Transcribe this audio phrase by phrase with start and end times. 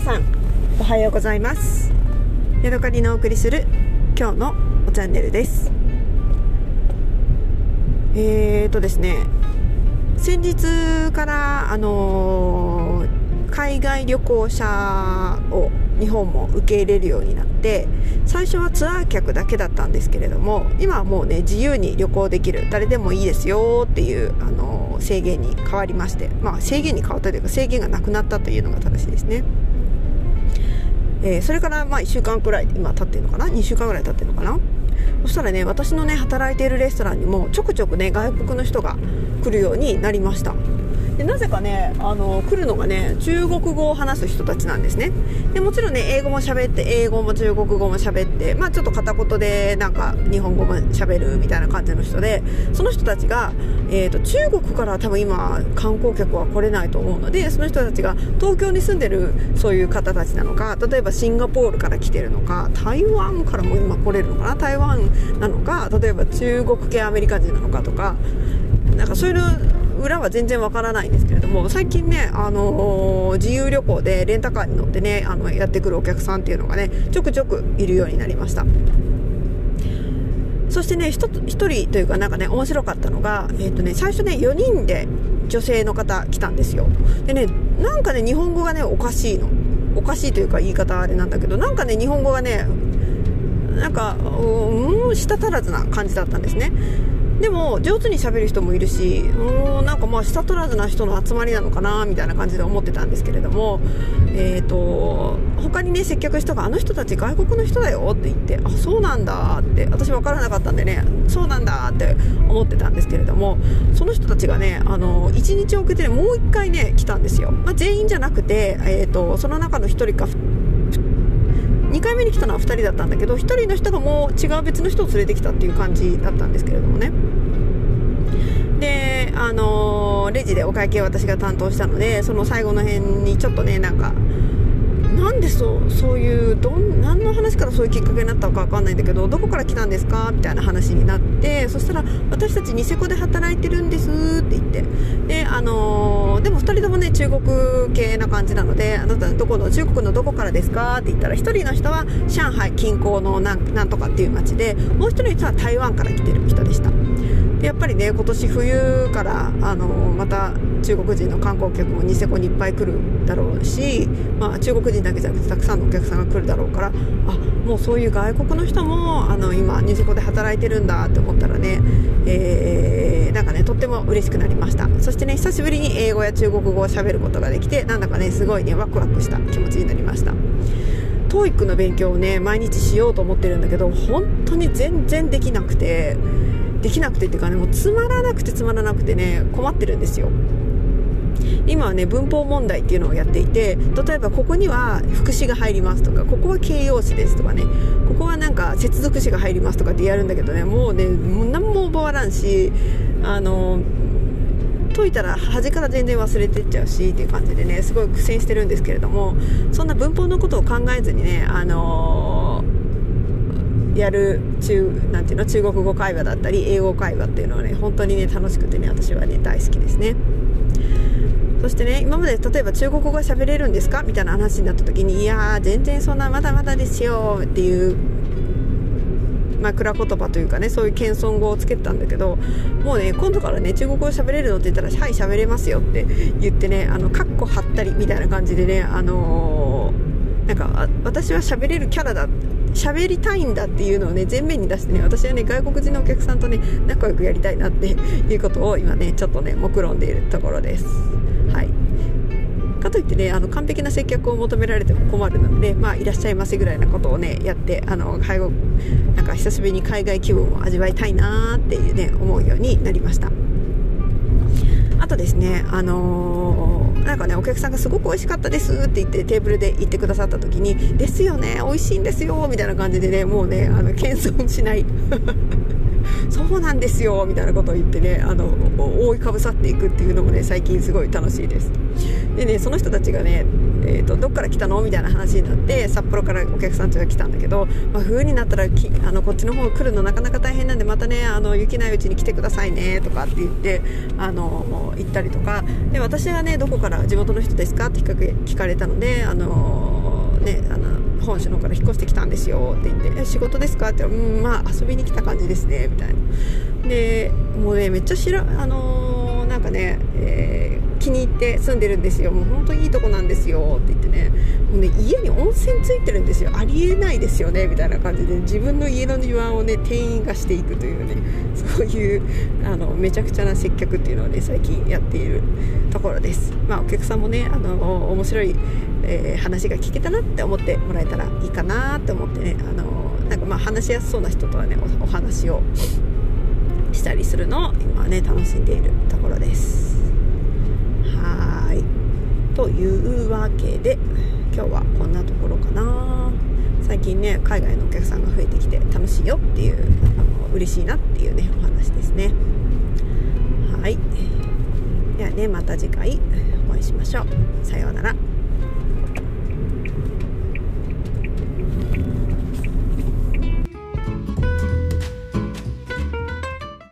[0.00, 0.24] さん
[0.80, 1.92] おはようございます。
[2.62, 3.66] ヤドカリのお送りする
[4.18, 4.54] 今日の
[4.94, 5.70] チャンネルです。
[8.14, 9.18] えーとですね
[10.16, 15.70] 先日からあのー、海外旅行者を
[16.00, 17.86] 日本も受け入れるようになって
[18.24, 29.44] 最初はツアー客だけだったんですけれども今はもうね自由に旅行できる誰でもいいですよっていうあの制限に変わりましてまあ制限に変わったというか制限がなくなったというのが正しいですね。
[31.22, 34.58] えー、それからまあ1週間くらい今経ってるのかな？2週間ぐらい経ってるのかな？
[35.22, 38.96] そしたらね私のね働いているレストランにもちょくちょくね外国の人が
[39.42, 40.54] 来るようになりました。
[41.20, 45.12] でなぜかねあの来るのがね中国語を話す人たちなんですね。
[45.52, 53.52] でもちろんね英語も喋って英語も中国語も喋ってまあちょっと片言でなんか日本語も喋るみたいな感じの人でその人たちが、
[53.90, 68.16] えーと、中国から多分今観光客は来れないと思うのでその人たちが東京に住んでるそういう方たちなのか例えばシンガポールから来てるのか台湾からも今来れるのかな台湾なのか例えば中国系アメリカ人なのかとか
[68.96, 78.64] なんかそういうの裏は全然わからないんですけれども最近ね、あのー、自由旅行でレンタカーに乗ってねあのやってくるお客さんっていうのがねちょくちょくいるようになりました。
[80.68, 85.08] そしてね1人というかなんかね面白かったのが、えーとね、最初ね4人で
[85.48, 86.86] 女性の方来たんですよ。
[87.26, 87.46] でね
[87.80, 89.48] なんかね日本語がねおかしいの。
[89.96, 92.64] おかしいというか言い方あれなんだけどなんかね日本語がね
[93.74, 96.70] なんかうん舌足らずな感じだったんですね。
[97.40, 103.80] でも上手にしゃべる人もいるしうなんかまあ舌足らずな人の集まりなのかなみたいな感じで思ってたんですけれども、
[104.28, 112.14] えーと、他にね接客したがあの人たち外国の人だよって言ってあそうなんだって私分からなかったんでねそうなんだって
[112.48, 113.58] 思ってたんですけれども
[113.94, 120.26] その人たちがねあの1日遅れてねもう1回ね来たんですよ、まあ、全員じゃなくて、えーと、その中の1人か
[121.90, 127.10] 2回目に来たのは2人だったんだけど1人の人がもう違う別の人を連れてきたっていう感じだったんですけれどもね。
[128.80, 134.12] であのー、レジでお会計を私が担当したのでその最後の辺にちょっとねなんか
[135.16, 140.30] なんでそうそういうどん何の話からそういうきっかけになったのか分かんないんだけどどこから来たんですか？
[140.32, 144.84] みたいな話になってそしたら私たちニセコで働いてるんですって言って。
[145.26, 147.40] であのー、でも2人ともね中国
[147.92, 150.98] 系な感じなのであなたどこの中国のどこからですか？
[151.00, 156.90] って言ったら1人の人は上海近郊のなんなんとかっていう街でもう1人の人は台湾から来てる人でした。
[157.62, 164.06] やっぱりね今年冬からあのまた中国人の観光客もニセコにいっぱい来るだろうし、
[164.38, 166.90] まあ、中国人だけじゃなくてたくさんのお客さんが来るだろうからあ
[167.66, 171.80] もうそういう外国の人もあの今ニセコで働いてるんだって思ったらね、
[172.26, 174.88] えー、なんかねとっても嬉しくなりました。
[175.00, 180.32] そしてね久しぶりに英語や中国語をしゃべることができてなんだかねすごいねワクワクした気持ちになりました。
[181.28, 186.16] TOEIC の勉強をね毎日しようと思ってるんだけど本当に全然できなくて
[186.82, 190.30] できなくてっていうかねもうつまらなくてつまらなくてね困ってるんですよ。
[191.66, 197.62] 今はね文法問題っていうのをやっていて例えばここには副詞が入りますとかここは形容詞ですとかね
[198.08, 202.72] ここはなんか接続詞が入りますとかってやるんだけどねもうねもう何も覚わらんし
[203.22, 203.80] あの
[204.94, 209.34] 解いたら端から全然忘れてっちゃうしっていう感じでねすごい苦戦してるんですけれども
[209.72, 212.39] そんな文法のことを考えずにねあのー、
[213.94, 220.14] やる中なんていうの中国語会話だったり英語会話っていうのはね本当にね楽しくてね私はね大好きですね。
[221.60, 224.02] そしてね今まで例えば中国語が喋れるんですか？
[224.02, 227.96] みたいな話になった時にいやー全然そんなまだまだですよっていう
[229.60, 232.38] 枕言葉というかねそういう謙遜語をつけてたんだけど
[232.82, 236.06] もうね今度からね中国語喋れるのって言ったら「はい喋れますよ」って
[236.40, 242.26] 言ってねあのカッコ貼ったりみたいな感じでねあのー、なんか私は喋れるキャラだ
[242.74, 250.84] 喋りたいんだっていうのをね前面に出してね私はね外国人のお客さんとね仲良くやりたいなっていうことを今ねちょっとね目論んでいるところです。
[251.52, 251.80] はい
[252.80, 258.50] かといってねあの完璧な接客を求められても困るので、まあ、いらっしゃいませぐらいなことをねやってあの介護
[259.14, 263.30] なんか久しぶりに海外気分を味わいたいなっていうね思うようになりました
[264.98, 266.79] あとですねあのー、
[267.10, 274.86] なんかねお客さんがすごく美味しかったですって言ってテーブルで言ってくださった時にですよね美味しいんですよみたいな感じでねもうねあの謙遜しない。
[276.30, 278.46] そうなんですよみたいなことを言ってねあの
[278.78, 281.72] 覆いかぶさっていくっていうのもね最近すごい楽しいです。
[282.36, 283.44] でねその人たちがね
[283.86, 284.80] えーと、どっから来たの？
[284.82, 293.80] みたいな話になって札幌からお客さんたちが来たんだけど、まあ、冬になったらきあのこっちの方来るのなかなか大変なんでまたねあの雪ないうちに来てくださいねとかって言って
[294.18, 295.62] あの行ったりとか。
[295.92, 297.86] で私はねどこから地元の人ですか？
[297.86, 306.14] って聞かれたのであのねあの本州の方から引っ越してきたんですよって言って「え仕事ですか?」って言ったら「うんまあ遊びに来た感じですね」みたいな。
[306.88, 307.30] で
[307.62, 309.09] もうねめっちゃ知らあの、
[309.60, 312.30] なんかね、えー気に入って住んでるんですよ。
[312.30, 313.80] もう本当にいいとこなんですよ。
[313.82, 314.28] って言ってね。
[314.70, 316.50] もうね家に温泉ついてるんですよ。
[316.54, 317.66] ありえないですよね。
[317.66, 321.16] みたいな感じで自分の家の庭をね店員がしていくというね。
[321.54, 322.22] そういう
[322.64, 325.40] あのめちゃくちゃな接客っていうのをね最近やっている
[325.90, 326.52] ところです。
[326.68, 328.54] まあお客さんもねあの面白い、
[329.02, 332.56] えー、話が聞けたなって思ってもらえたらいいかなって思ってね。
[332.60, 332.84] あの
[333.30, 335.62] なんかまあ話しやすそうな人とはねお話を
[336.92, 338.90] したりするのを今はね楽しんでいる。
[339.30, 339.96] ろです。
[341.04, 341.82] はい。
[342.54, 343.98] というわけで
[344.52, 346.30] 今日はこんなところかな。
[346.82, 349.76] 最近ね海外のお客さんが増えてきて楽しいよっていう
[350.18, 352.32] あの嬉しいなっていうねお話ですね。
[353.80, 353.96] はい。
[355.16, 356.18] ではねまた次回
[356.68, 357.26] お会いしましょう。
[357.64, 358.29] さようなら。